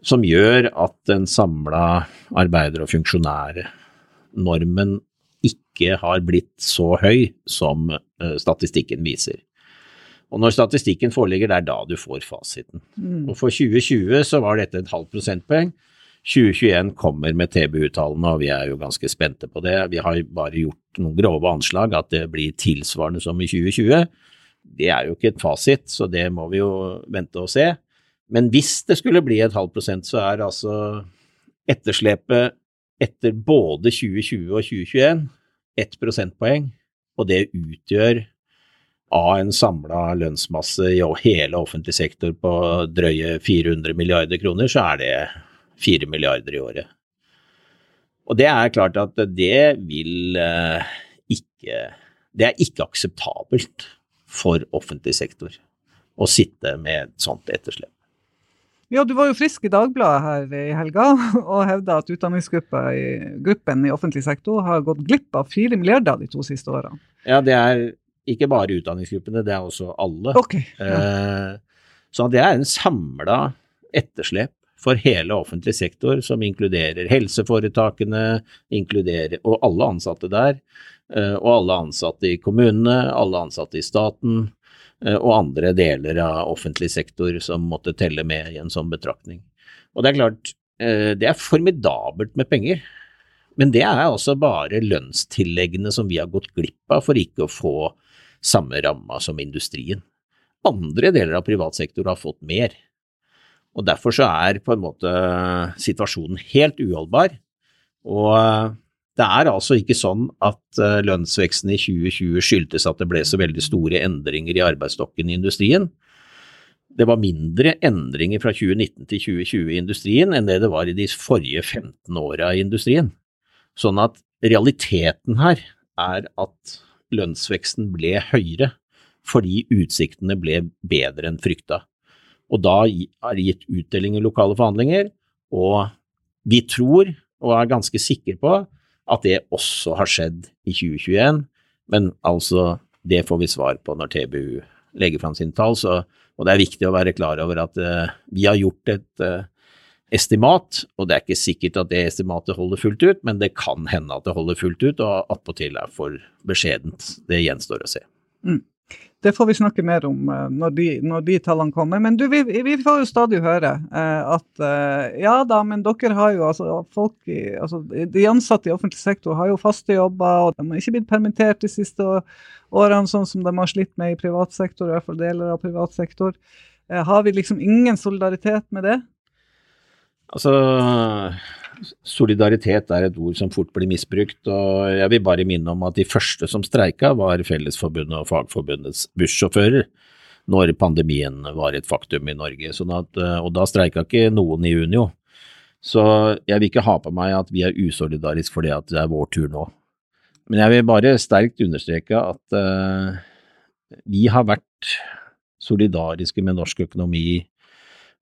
som 0.00 0.24
gjør 0.24 0.72
at 0.72 0.96
den 1.10 1.26
samla 1.28 2.06
arbeider- 2.32 2.80
og 2.86 2.90
funksjonærnormen 2.94 5.00
ikke 5.44 6.00
har 6.00 6.24
blitt 6.24 6.56
så 6.56 6.96
høy 7.04 7.36
som 7.44 7.92
statistikken 8.40 9.04
viser. 9.04 9.44
Og 10.34 10.40
når 10.42 10.56
statistikken 10.56 11.14
foreligger, 11.14 11.50
det 11.50 11.60
er 11.60 11.66
da 11.68 11.76
du 11.86 11.94
får 11.98 12.26
fasiten. 12.26 12.82
Mm. 12.98 13.28
Og 13.30 13.38
for 13.38 13.54
2020 13.54 14.24
så 14.26 14.40
var 14.42 14.58
dette 14.58 14.80
et 14.82 14.90
halvt 14.90 15.12
prosentpoeng. 15.14 15.70
2021 16.24 16.94
kommer 16.98 17.34
med 17.36 17.52
TBU-tallene, 17.52 18.32
og 18.32 18.40
vi 18.40 18.48
er 18.50 18.70
jo 18.70 18.80
ganske 18.80 19.08
spente 19.12 19.46
på 19.46 19.60
det. 19.62 19.76
Vi 19.92 20.00
har 20.02 20.18
bare 20.34 20.56
gjort 20.56 21.00
noen 21.04 21.16
grove 21.18 21.50
anslag 21.52 21.94
at 21.94 22.08
det 22.14 22.24
blir 22.32 22.56
tilsvarende 22.58 23.20
som 23.22 23.40
i 23.44 23.48
2020. 23.50 24.06
Det 24.64 24.88
er 24.88 25.06
jo 25.06 25.14
ikke 25.14 25.34
et 25.34 25.42
fasit, 25.42 25.84
så 25.92 26.08
det 26.10 26.24
må 26.32 26.48
vi 26.50 26.62
jo 26.62 26.70
vente 27.12 27.42
og 27.42 27.52
se. 27.52 27.74
Men 28.32 28.48
hvis 28.50 28.80
det 28.88 28.96
skulle 28.98 29.22
bli 29.22 29.42
et 29.44 29.54
halvt 29.54 29.76
prosent, 29.76 30.08
så 30.08 30.22
er 30.24 30.42
altså 30.46 31.04
etterslepet 31.68 32.56
etter 33.04 33.36
både 33.36 33.92
2020 33.92 34.48
og 34.48 34.64
2021 34.64 35.26
ett 35.76 35.96
prosentpoeng, 36.00 36.70
og 37.18 37.28
det 37.28 37.50
utgjør 37.52 38.22
av 39.14 39.36
en 39.38 39.52
samla 39.54 40.14
lønnsmasse 40.18 40.90
i 40.96 41.00
hele 41.22 41.58
offentlig 41.58 41.94
sektor 41.94 42.34
på 42.34 42.52
drøye 42.90 43.38
400 43.44 43.94
milliarder 43.98 44.40
kroner, 44.42 44.70
så 44.70 44.88
er 44.94 45.00
det 45.02 45.14
4 45.84 46.08
milliarder 46.10 46.56
i 46.56 46.62
året. 46.62 46.90
Og 48.24 48.38
det 48.40 48.48
er 48.50 48.72
klart 48.74 48.96
at 48.98 49.18
det 49.36 49.76
vil 49.84 50.38
eh, 50.40 50.94
ikke 51.28 51.82
Det 52.34 52.46
er 52.48 52.58
ikke 52.58 52.88
akseptabelt 52.88 53.84
for 54.26 54.64
offentlig 54.74 55.14
sektor 55.14 55.52
å 56.18 56.26
sitte 56.26 56.74
med 56.82 56.96
et 57.04 57.22
sånt 57.22 57.50
etterslep. 57.50 57.90
Ja, 58.90 59.04
du 59.06 59.14
var 59.16 59.28
jo 59.30 59.36
frisk 59.38 59.64
i 59.66 59.70
Dagbladet 59.70 60.22
her 60.24 60.56
i 60.58 60.74
helga 60.74 61.06
og 61.54 61.62
hevda 61.68 62.00
at 62.02 62.10
utdanningsgruppen 62.10 63.86
i 63.86 63.92
offentlig 63.94 64.24
sektor 64.26 64.62
har 64.66 64.82
gått 64.86 65.04
glipp 65.06 65.38
av 65.38 65.50
4 65.54 65.78
milliarder 65.78 66.18
de 66.20 66.28
to 66.30 66.42
siste 66.46 66.70
årene. 66.74 66.98
Ja, 67.26 67.40
det 67.44 67.54
er 67.54 67.84
ikke 68.30 68.48
bare 68.48 68.78
utdanningsgruppene, 68.78 69.44
det 69.44 69.54
er 69.54 69.64
også 69.64 69.92
alle. 70.00 70.34
Okay, 70.40 70.64
ja. 70.78 70.96
eh, 70.96 71.88
så 72.14 72.28
det 72.32 72.40
er 72.40 72.56
en 72.56 72.68
samla 72.68 73.38
etterslep 73.94 74.52
for 74.80 75.00
hele 75.00 75.36
offentlig 75.36 75.74
sektor, 75.76 76.20
som 76.24 76.42
inkluderer 76.44 77.08
helseforetakene, 77.08 78.42
inkluderer, 78.74 79.40
og 79.44 79.62
alle 79.64 79.92
ansatte 79.94 80.28
der, 80.32 80.58
eh, 81.14 81.36
og 81.36 81.50
alle 81.58 81.78
ansatte 81.86 82.30
i 82.32 82.40
kommunene, 82.40 82.98
alle 83.12 83.46
ansatte 83.46 83.80
i 83.80 83.84
staten, 83.84 84.50
eh, 85.04 85.16
og 85.16 85.32
andre 85.36 85.72
deler 85.76 86.20
av 86.24 86.52
offentlig 86.52 86.90
sektor 86.92 87.38
som 87.44 87.68
måtte 87.70 87.96
telle 87.96 88.24
med 88.24 88.54
i 88.54 88.60
en 88.60 88.72
sånn 88.72 88.92
betraktning. 88.92 89.42
Og 89.94 90.04
det 90.04 90.12
er 90.12 90.20
klart, 90.20 90.54
det 90.74 91.22
er 91.22 91.36
formidabelt 91.38 92.32
med 92.34 92.48
penger. 92.50 92.80
Men 93.54 93.70
det 93.70 93.84
er 93.86 94.00
altså 94.02 94.34
bare 94.34 94.80
lønnstilleggene 94.82 95.92
som 95.94 96.08
vi 96.10 96.18
har 96.18 96.26
gått 96.32 96.48
glipp 96.58 96.90
av 96.90 97.04
for 97.06 97.14
ikke 97.14 97.46
å 97.46 97.52
få 97.52 97.76
samme 98.44 98.80
ramma 98.84 99.20
som 99.22 99.40
industrien. 99.40 100.02
Andre 100.64 101.12
deler 101.14 101.38
av 101.38 101.46
privat 101.46 101.76
sektor 101.76 102.08
har 102.08 102.20
fått 102.20 102.40
mer. 102.44 102.74
Og 103.74 103.86
Derfor 103.88 104.14
så 104.14 104.28
er 104.28 104.62
på 104.62 104.74
en 104.74 104.84
måte 104.84 105.10
situasjonen 105.82 106.38
helt 106.52 106.78
uholdbar. 106.80 107.34
Og 108.04 108.76
det 109.18 109.26
er 109.26 109.50
altså 109.50 109.78
ikke 109.78 109.96
sånn 109.96 110.26
at 110.42 110.80
eh, 110.82 111.00
lønnsveksten 111.06 111.70
i 111.70 111.78
2020 111.78 112.42
skyldtes 112.42 112.86
at 112.90 112.98
det 112.98 113.06
ble 113.10 113.22
så 113.26 113.38
veldig 113.38 113.62
store 113.62 114.00
endringer 114.02 114.58
i 114.58 114.64
arbeidsstokken 114.64 115.30
i 115.30 115.36
industrien. 115.38 115.88
Det 116.94 117.06
var 117.10 117.22
mindre 117.22 117.76
endringer 117.82 118.42
fra 118.42 118.52
2019 118.54 119.06
til 119.10 119.22
2020 119.22 119.70
i 119.70 119.78
industrien 119.82 120.34
enn 120.34 120.50
det 120.50 120.60
det 120.62 120.70
var 120.70 120.90
i 120.90 120.96
de 120.98 121.06
forrige 121.10 121.62
15 121.62 122.18
åra 122.18 122.52
i 122.54 122.62
industrien. 122.62 123.12
Sånn 123.78 123.98
at 124.02 124.18
realiteten 124.44 125.38
her 125.40 125.62
er 125.98 126.26
at 126.38 126.76
lønnsveksten 127.14 127.90
ble 127.94 128.18
høyere 128.32 128.74
fordi 129.24 129.62
utsiktene 129.72 130.36
ble 130.36 130.66
bedre 130.84 131.30
enn 131.30 131.40
frykta 131.40 131.84
og 132.52 132.62
da 132.64 132.84
er 132.86 133.36
det 133.36 133.46
gitt 133.48 133.66
utdeling 133.68 134.18
i 134.18 134.24
lokale 134.24 134.56
forhandlinger. 134.58 135.10
Og 135.54 135.88
vi 136.48 136.60
tror, 136.68 137.10
og 137.44 137.54
er 137.56 137.70
ganske 137.70 138.00
sikre 138.00 138.36
på, 138.40 138.58
at 139.04 139.24
det 139.26 139.44
også 139.54 139.96
har 139.98 140.10
skjedd 140.10 140.50
i 140.68 140.74
2021. 140.74 141.42
Men 141.92 142.12
altså, 142.26 142.78
det 143.04 143.24
får 143.28 143.42
vi 143.42 143.50
svar 143.50 143.80
på 143.84 143.96
når 143.98 144.12
TBU 144.12 144.60
legger 145.00 145.22
fram 145.22 145.34
sine 145.36 145.56
tall. 145.56 145.76
Og 146.34 146.46
det 146.46 146.54
er 146.54 146.62
viktig 146.62 146.88
å 146.88 146.94
være 146.94 147.16
klar 147.16 147.42
over 147.42 147.64
at 147.64 147.78
uh, 147.80 148.12
vi 148.34 148.46
har 148.48 148.58
gjort 148.58 148.94
et 148.94 149.24
uh, 149.24 149.44
estimat, 150.12 150.84
og 150.98 151.08
det 151.08 151.16
er 151.16 151.24
ikke 151.24 151.38
sikkert 151.38 151.80
at 151.80 151.90
det 151.90 152.04
estimatet 152.10 152.58
holder 152.58 152.80
fullt 152.80 153.02
ut, 153.02 153.24
men 153.26 153.40
det 153.40 153.54
kan 153.58 153.88
hende 153.90 154.14
at 154.14 154.26
det 154.26 154.36
holder 154.36 154.58
fullt 154.58 154.84
ut, 154.84 155.00
og 155.00 155.32
attpåtil 155.32 155.78
er 155.80 155.90
for 155.94 156.18
beskjedent. 156.46 157.16
Det 157.30 157.42
gjenstår 157.42 157.84
å 157.84 157.90
se. 157.96 158.04
Mm. 158.44 158.62
Det 159.24 159.32
får 159.32 159.46
vi 159.48 159.54
snakke 159.56 159.82
mer 159.82 160.04
om 160.04 160.28
uh, 160.28 160.50
når, 160.52 160.72
de, 160.76 160.86
når, 161.00 161.22
de, 161.24 161.38
tallene 161.40 161.72
kommer. 161.72 162.00
Men 162.04 162.18
du, 162.20 162.26
vi, 162.28 162.42
vi 162.44 162.74
får 162.84 163.00
jo 163.00 163.08
stadig 163.08 163.40
høre 163.44 163.70
uh, 163.88 164.34
at 164.36 164.60
uh, 164.60 165.14
ja 165.16 165.38
da, 165.48 165.62
men 165.64 165.80
dere 165.86 166.12
har 166.18 166.34
jo 166.36 166.44
altså 166.50 166.82
folk 166.92 167.16
i, 167.24 167.54
altså, 167.56 167.80
De 167.88 168.26
ansatte 168.28 168.68
i 168.68 168.74
offentlig 168.74 169.00
sektor 169.00 169.38
har 169.38 169.48
jo 169.48 169.60
faste 169.60 169.96
jobber, 169.96 170.50
og 170.50 170.58
de 170.58 170.68
har 170.68 170.82
ikke 170.82 170.98
blitt 170.98 171.08
permittert 171.08 171.64
de 171.64 171.72
siste 171.72 172.04
årene, 172.04 173.08
sånn 173.08 173.24
som 173.30 173.46
de 173.46 173.56
har 173.56 173.72
slitt 173.72 173.94
med 174.00 174.12
i 174.12 174.20
privat 174.20 174.52
sektor, 174.52 174.90
i 174.90 174.98
hvert 174.98 175.08
fall 175.08 175.20
deler 175.22 175.54
av 175.54 175.62
privat 175.64 175.96
sektor. 175.96 176.36
har 176.90 177.22
vi 177.24 177.32
liksom 177.32 177.60
ingen 177.64 177.96
solidaritet 177.96 178.66
med 178.70 178.84
det? 178.84 178.98
Altså 180.34 180.54
Solidaritet 182.06 182.90
er 182.94 183.08
et 183.08 183.16
ord 183.18 183.36
som 183.38 183.50
fort 183.52 183.70
blir 183.74 183.88
misbrukt, 183.90 184.38
og 184.46 184.94
jeg 184.94 185.10
vil 185.10 185.22
bare 185.26 185.46
minne 185.46 185.72
om 185.72 185.82
at 185.86 185.96
de 185.98 186.06
første 186.06 186.46
som 186.50 186.62
streika 186.66 187.10
var 187.18 187.42
Fellesforbundet 187.46 188.14
og 188.20 188.28
Fagforbundets 188.30 189.08
bussjåfører 189.18 189.88
når 190.50 190.74
pandemien 190.78 191.42
var 191.56 191.74
et 191.74 191.88
faktum 191.88 192.28
i 192.28 192.36
Norge. 192.36 192.72
Sånn 192.76 192.92
at, 192.94 193.08
eh, 193.16 193.38
og 193.40 193.54
da 193.56 193.66
streika 193.68 194.04
ikke 194.04 194.28
noen 194.32 194.66
i 194.68 194.74
Unio. 194.76 195.08
Så 195.84 196.02
jeg 196.48 196.60
vil 196.60 196.70
ikke 196.70 196.84
ha 196.86 196.98
på 197.02 197.12
meg 197.12 197.34
at 197.36 197.50
vi 197.52 197.64
er 197.66 197.76
usolidariske 197.76 198.54
fordi 198.54 198.70
at 198.72 198.86
det 198.92 199.00
er 199.02 199.10
vår 199.10 199.28
tur 199.34 199.50
nå. 199.52 199.66
Men 200.48 200.62
jeg 200.62 200.72
vil 200.72 200.86
bare 200.88 201.16
sterkt 201.20 201.60
understreke 201.64 202.16
at 202.16 202.56
uh, 202.56 203.16
vi 204.08 204.26
har 204.32 204.44
vært 204.48 204.94
solidariske 205.64 206.44
med 206.44 206.58
norsk 206.58 206.84
økonomi 206.86 207.44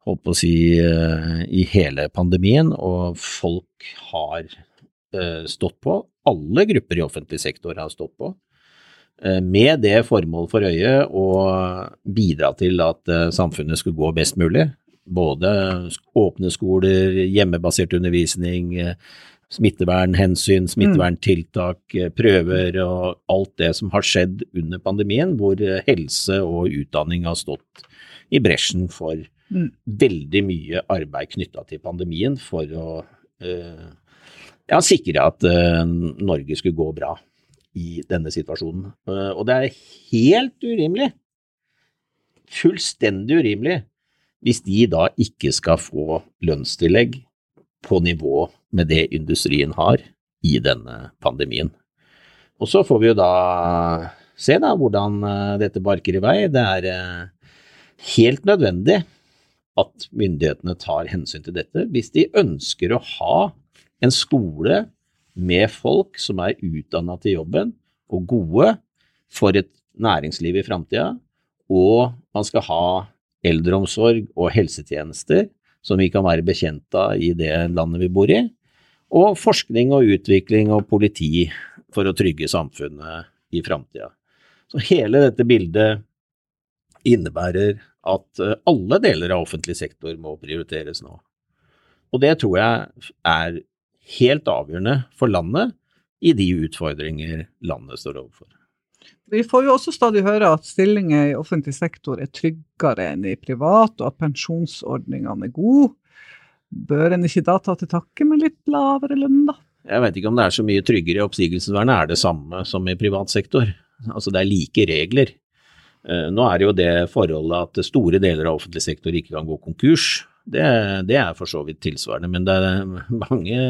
holdt 0.07 0.23
på 0.25 0.35
å 0.35 0.37
si, 0.37 0.55
eh, 0.81 1.43
i 1.47 1.65
hele 1.73 2.09
pandemien, 2.13 2.73
og 2.75 3.19
folk 3.21 3.91
har 4.11 4.45
eh, 4.45 5.45
stått 5.51 5.79
på. 5.85 6.01
Alle 6.27 6.67
grupper 6.71 6.99
i 6.99 7.05
offentlig 7.05 7.41
sektor 7.43 7.79
har 7.79 7.91
stått 7.93 8.15
på. 8.19 8.33
Eh, 9.23 9.41
med 9.41 9.83
det 9.85 10.01
formål 10.09 10.49
for 10.51 10.67
øye 10.67 11.03
å 11.07 11.27
bidra 12.03 12.55
til 12.59 12.81
at 12.83 13.03
samfunnet 13.35 13.79
skulle 13.79 13.99
gå 13.99 14.15
best 14.17 14.39
mulig. 14.41 14.71
Både 15.03 15.51
åpne 16.19 16.51
skoler, 16.55 17.25
hjemmebasert 17.27 17.95
undervisning, 17.99 18.79
smittevernhensyn, 19.53 20.69
smitteverntiltak, 20.71 21.97
prøver 22.17 22.79
og 22.81 23.19
alt 23.29 23.51
det 23.61 23.73
som 23.77 23.91
har 23.93 24.07
skjedd 24.07 24.47
under 24.57 24.81
pandemien, 24.81 25.35
hvor 25.37 25.59
helse 25.59 26.39
og 26.41 26.71
utdanning 26.71 27.27
har 27.29 27.37
stått 27.37 27.83
i 28.33 28.41
bresjen 28.43 28.87
for 28.93 29.19
mm. 29.53 29.69
veldig 30.01 30.43
mye 30.47 30.85
arbeid 30.93 31.35
knytta 31.35 31.65
til 31.69 31.83
pandemien 31.85 32.39
for 32.41 32.69
å 32.69 32.87
uh, 33.03 33.89
ja, 34.71 34.81
sikre 34.85 35.27
at 35.29 35.45
uh, 35.45 35.83
Norge 35.85 36.57
skulle 36.59 36.79
gå 36.79 36.89
bra 36.97 37.15
i 37.79 38.03
denne 38.09 38.33
situasjonen. 38.33 38.91
Uh, 39.09 39.33
og 39.37 39.47
det 39.49 39.59
er 39.59 39.77
helt 40.13 40.65
urimelig, 40.65 41.11
fullstendig 42.53 43.43
urimelig, 43.43 43.83
hvis 44.43 44.65
de 44.65 44.89
da 44.91 45.07
ikke 45.21 45.53
skal 45.55 45.79
få 45.81 46.23
lønnstillegg 46.45 47.21
på 47.87 48.01
nivå 48.03 48.49
med 48.75 48.89
det 48.91 49.07
industrien 49.15 49.75
har 49.77 50.03
i 50.43 50.57
denne 50.63 51.13
pandemien. 51.23 51.71
Og 52.63 52.71
så 52.71 52.83
får 52.87 52.99
vi 53.03 53.09
jo 53.11 53.15
da 53.19 53.31
se 54.39 54.57
da 54.63 54.73
hvordan 54.79 55.21
dette 55.61 55.83
barker 55.83 56.19
i 56.19 56.23
vei. 56.23 56.37
Det 56.51 56.63
er 56.63 57.31
helt 58.03 58.47
nødvendig 58.49 59.03
at 59.81 60.09
myndighetene 60.13 60.75
tar 60.81 61.09
hensyn 61.11 61.45
til 61.45 61.57
dette 61.57 61.87
hvis 61.93 62.11
de 62.15 62.29
ønsker 62.39 62.93
å 62.93 63.01
ha 63.17 63.37
en 64.03 64.13
skole 64.13 64.85
med 65.33 65.71
folk 65.73 66.19
som 66.21 66.43
er 66.45 66.59
utdanna 66.61 67.17
til 67.23 67.39
jobben 67.39 67.73
og 68.13 68.27
gode 68.29 68.75
for 69.33 69.57
et 69.57 69.71
næringsliv 69.93 70.59
i 70.61 70.65
framtida, 70.67 71.15
og 71.73 72.13
man 72.35 72.45
skal 72.45 72.65
ha 72.67 72.85
eldreomsorg 73.47 74.27
og 74.37 74.53
helsetjenester 74.53 75.49
som 75.83 75.99
vi 75.99 76.11
kan 76.13 76.25
være 76.27 76.45
bekjent 76.47 76.95
av 76.95 77.17
i 77.17 77.33
det 77.37 77.53
landet 77.73 78.05
vi 78.05 78.11
bor 78.13 78.31
i, 78.31 78.43
og 79.13 79.37
forskning 79.41 79.93
og 79.97 80.09
utvikling 80.15 80.71
og 80.73 80.87
politi 80.89 81.49
for 81.93 82.09
å 82.09 82.15
trygge 82.17 82.49
samfunnet 82.49 83.29
i 83.53 83.61
framtida. 83.65 84.09
Så 84.73 84.81
hele 84.89 85.27
dette 85.27 85.45
bildet 85.45 86.05
innebærer 87.09 87.81
at 88.03 88.43
eh, 88.43 88.57
alle 88.69 88.99
deler 89.03 89.35
av 89.35 89.45
offentlig 89.47 89.77
sektor 89.79 90.17
må 90.21 90.37
prioriteres 90.41 91.03
nå. 91.05 91.15
Og 92.13 92.21
det 92.23 92.35
tror 92.43 92.59
jeg 92.59 93.13
er 93.29 93.61
helt 94.19 94.51
avgjørende 94.51 94.97
for 95.17 95.33
landet 95.33 95.73
i 96.23 96.35
de 96.37 96.49
utfordringer 96.67 97.47
landet 97.67 98.03
står 98.03 98.21
overfor. 98.21 98.51
Vi 99.33 99.41
får 99.49 99.65
jo 99.65 99.75
også 99.75 99.95
stadig 99.95 100.23
høre 100.27 100.51
at 100.55 100.69
stillinger 100.69 101.31
i 101.31 101.39
offentlig 101.39 101.75
sektor 101.75 102.21
er 102.21 102.31
tryggere 102.31 103.09
enn 103.15 103.25
i 103.27 103.35
privat, 103.41 103.97
og 103.99 104.11
at 104.11 104.19
pensjonsordningene 104.21 105.49
er 105.49 105.55
gode. 105.55 105.95
Bør 106.69 107.17
en 107.17 107.25
ikke 107.27 107.45
da 107.47 107.57
ta 107.61 107.75
til 107.79 107.91
takke 107.91 108.27
med 108.29 108.45
litt 108.45 108.61
lavere 108.71 109.17
lønn, 109.19 109.47
da? 109.49 109.57
Jeg 109.89 110.05
vet 110.05 110.19
ikke 110.19 110.31
om 110.31 110.37
det 110.39 110.45
er 110.47 110.55
så 110.55 110.65
mye 110.67 110.85
tryggere. 110.87 111.25
Oppsigelsesvernet 111.27 111.95
er 111.97 112.13
det 112.13 112.21
samme 112.21 112.63
som 112.69 112.87
i 112.87 112.99
privat 112.99 113.33
sektor. 113.33 113.67
Altså 114.13 114.31
det 114.35 114.43
er 114.43 114.51
like 114.51 114.87
regler. 114.89 115.33
Eh, 116.09 116.29
nå 116.35 116.47
er 116.49 116.59
det 116.59 116.67
jo 116.67 116.75
det 116.75 116.93
forholdet 117.13 117.79
at 117.79 117.87
store 117.87 118.21
deler 118.23 118.49
av 118.49 118.59
offentlig 118.59 118.83
sektor 118.83 119.15
ikke 119.15 119.37
kan 119.37 119.49
gå 119.49 119.59
konkurs. 119.63 120.25
Det, 120.43 120.65
det, 121.07 121.19
er 121.21 121.37
for 121.39 121.47
så 121.47 121.63
vidt 121.63 121.79
tilsvarende, 121.85 122.31
men 122.33 122.47
det 122.47 122.57
er 122.59 122.89
mange 123.23 123.61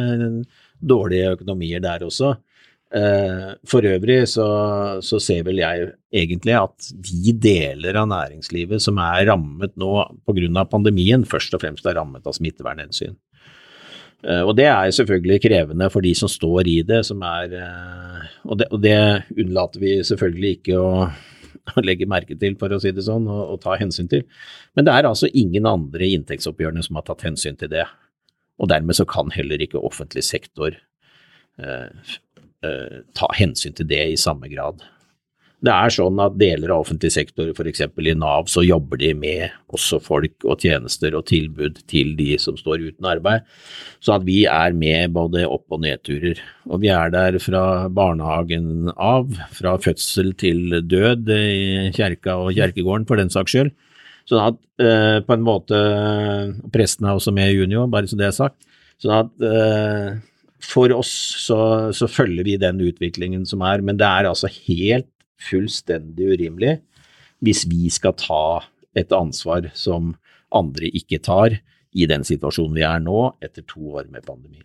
dårlige 0.80 1.34
økonomier 1.36 1.82
der 1.84 2.06
også. 2.06 2.32
Eh, 2.92 3.50
for 3.68 3.84
øvrig 3.88 4.22
så, 4.28 4.46
så, 5.04 5.20
ser 5.20 5.44
vel 5.46 5.60
jeg 5.62 5.92
egentlig 6.12 6.56
at 6.58 6.88
de 6.92 7.32
deler 7.40 7.96
av 7.96 8.08
næringslivet 8.10 8.84
som 8.84 9.00
er 9.00 9.24
rammet 9.30 9.76
nå 9.80 9.92
pga. 10.28 10.64
pandemien, 10.68 11.24
først 11.24 11.54
og 11.56 11.62
fremst 11.64 11.86
er 11.88 11.96
rammet 11.96 12.26
av 12.28 12.36
smittevernhensyn. 12.36 13.14
Eh, 14.24 14.40
og 14.40 14.56
det 14.56 14.68
er 14.68 14.92
selvfølgelig 14.96 15.40
krevende 15.44 15.88
for 15.92 16.04
de 16.04 16.14
som 16.16 16.28
står 16.28 16.68
i 16.68 16.80
det, 16.88 17.04
som 17.04 17.20
er 17.20 17.60
Og 18.44 18.58
det, 18.58 18.66
og 18.72 18.80
det 18.82 19.24
unnlater 19.38 19.80
vi 19.80 20.00
selvfølgelig 20.04 20.50
ikke 20.56 20.78
å, 20.80 21.06
å, 21.76 21.84
legge 21.84 22.08
merke 22.10 22.38
til, 22.38 22.56
for 22.60 22.72
å 22.72 22.80
si 22.82 22.94
det 22.94 23.06
sånn, 23.06 23.28
og, 23.30 23.42
og 23.54 23.62
ta 23.64 23.78
hensyn 23.80 24.10
til. 24.12 24.26
Men 24.76 24.88
det 24.88 24.96
er 24.96 25.10
altså 25.10 25.30
ingen 25.32 25.68
andre 25.68 26.10
inntektsoppgjørene 26.18 26.84
som 26.86 26.98
har 26.98 27.06
tatt 27.08 27.26
hensyn 27.28 27.58
til 27.60 27.72
det. 27.72 27.86
Og 28.62 28.68
dermed 28.70 28.98
så 28.98 29.06
kan 29.08 29.32
heller 29.34 29.62
ikke 29.64 29.80
offentlig 29.82 30.22
sektor 30.26 30.76
eh, 31.58 32.18
Eh, 32.62 32.98
ta 33.18 33.26
hensyn 33.34 33.74
til 33.74 33.88
det 33.90 34.02
i 34.12 34.18
samme 34.20 34.46
grad. 34.52 34.84
Det 35.62 35.70
er 35.70 35.92
sånn 35.94 36.18
at 36.18 36.34
deler 36.40 36.72
av 36.74 36.82
offentlig 36.82 37.12
sektor, 37.14 37.52
f.eks. 37.52 37.84
i 37.86 38.14
Nav, 38.18 38.48
så 38.50 38.64
jobber 38.66 38.98
de 38.98 39.12
med 39.14 39.52
også 39.70 40.00
folk 40.02 40.42
og 40.42 40.64
tjenester 40.64 41.14
og 41.14 41.28
tilbud 41.30 41.78
til 41.90 42.16
de 42.18 42.34
som 42.42 42.56
står 42.58 42.82
uten 42.88 43.06
arbeid. 43.06 43.46
Så 44.02 44.16
at 44.16 44.26
vi 44.26 44.40
er 44.50 44.74
med 44.74 45.14
både 45.14 45.44
opp- 45.46 45.70
og 45.70 45.84
nedturer. 45.84 46.40
Og 46.66 46.82
vi 46.82 46.90
er 46.90 47.14
der 47.14 47.38
fra 47.42 47.86
barnehagen 47.94 48.90
av, 48.96 49.30
fra 49.54 49.76
fødsel 49.78 50.34
til 50.42 50.80
død 50.82 51.30
i 51.36 51.92
kjerka 51.94 52.40
og 52.42 52.58
kjerkegården 52.58 53.06
for 53.06 53.22
den 53.22 53.30
saks 53.30 53.54
skyld. 53.54 53.70
Sånn 54.26 54.42
at 54.42 54.58
eh, 54.82 55.22
på 55.22 55.34
en 55.34 55.46
måte 55.46 55.78
Presten 56.74 57.06
er 57.06 57.16
også 57.18 57.34
med 57.34 57.50
i 57.50 57.56
junior, 57.60 57.86
bare 57.90 58.10
så 58.10 58.18
det 58.18 58.28
er 58.28 58.36
sagt. 58.36 58.58
Sånn 59.02 59.14
at 59.14 59.46
eh, 59.46 60.20
for 60.62 60.92
oss 60.94 61.10
så, 61.42 61.58
så, 61.94 62.06
følger 62.06 62.46
vi 62.46 62.58
den 62.60 62.80
utviklingen 62.84 63.44
som 63.48 63.64
er, 63.66 63.82
men 63.82 63.98
det 63.98 64.06
er 64.06 64.28
altså 64.30 64.50
helt 64.68 65.08
fullstendig 65.48 66.32
urimelig 66.34 66.78
hvis 67.42 67.64
vi 67.70 67.90
skal 67.90 68.14
ta 68.18 68.44
et 68.98 69.12
ansvar 69.16 69.70
som 69.74 70.14
andre 70.54 70.90
ikke 70.94 71.20
tar 71.24 71.58
i 71.92 72.06
den 72.08 72.24
situasjonen 72.24 72.76
vi 72.76 72.84
er 72.86 73.00
nå, 73.02 73.32
etter 73.44 73.64
to 73.68 73.96
år 73.98 74.06
med 74.12 74.24
pandemi. 74.24 74.62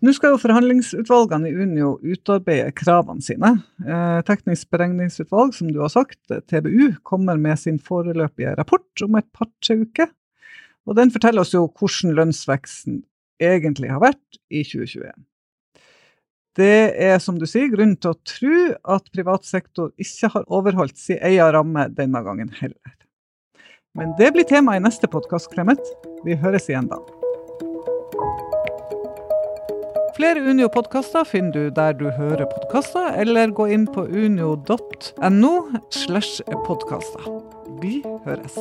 Nå 0.00 0.14
skal 0.16 0.32
jo 0.32 0.40
forhandlingsutvalgene 0.40 1.50
i 1.50 1.56
Unio 1.60 1.90
utarbeide 2.00 2.70
kravene 2.72 3.20
sine. 3.24 3.50
Eh, 3.84 4.20
teknisk 4.24 4.70
beregningsutvalg, 4.72 5.52
som 5.52 5.68
du 5.74 5.82
har 5.82 5.92
sagt, 5.92 6.20
TBU, 6.48 6.94
kommer 7.04 7.36
med 7.36 7.60
sin 7.60 7.76
foreløpige 7.76 8.54
rapport 8.56 9.04
om 9.04 9.18
et 9.20 9.28
par-tre 9.36 9.82
uker. 9.82 10.08
Og 10.88 10.96
Den 10.96 11.12
forteller 11.12 11.44
oss 11.44 11.52
jo 11.52 11.66
hvordan 11.68 12.16
lønnsveksten 12.16 13.02
egentlig 13.40 13.92
har 13.92 14.00
vært 14.00 14.40
i 14.48 14.64
2021. 14.64 15.12
Det 16.60 16.92
er, 17.00 17.16
som 17.22 17.38
du 17.40 17.46
sier, 17.48 17.70
grunn 17.72 17.94
til 17.96 18.12
å 18.12 18.18
tro 18.26 18.64
at 18.92 19.06
privat 19.14 19.46
sektor 19.48 19.94
ikke 20.00 20.28
har 20.34 20.48
overholdt 20.52 20.98
sin 21.00 21.20
egen 21.24 21.54
ramme 21.56 21.86
denne 21.96 22.20
gangen 22.26 22.50
heller. 22.58 22.96
Men 23.96 24.12
det 24.18 24.32
blir 24.34 24.44
tema 24.44 24.76
i 24.76 24.82
neste 24.82 25.08
podkast, 25.10 25.48
Clemet. 25.54 25.80
Vi 26.26 26.36
høres 26.42 26.68
igjen 26.68 26.90
da. 26.90 27.00
Flere 30.18 30.42
Unio-podkaster 30.44 31.24
finner 31.24 31.54
du 31.54 31.70
der 31.78 31.96
du 31.96 32.10
hører 32.12 32.44
podkaster, 32.50 33.14
eller 33.22 33.54
gå 33.56 33.70
inn 33.72 33.88
på 33.88 34.04
unio.no 34.04 35.54
slash 35.96 36.44
podkaster. 36.66 37.32
Vi 37.80 38.02
høres. 38.26 38.60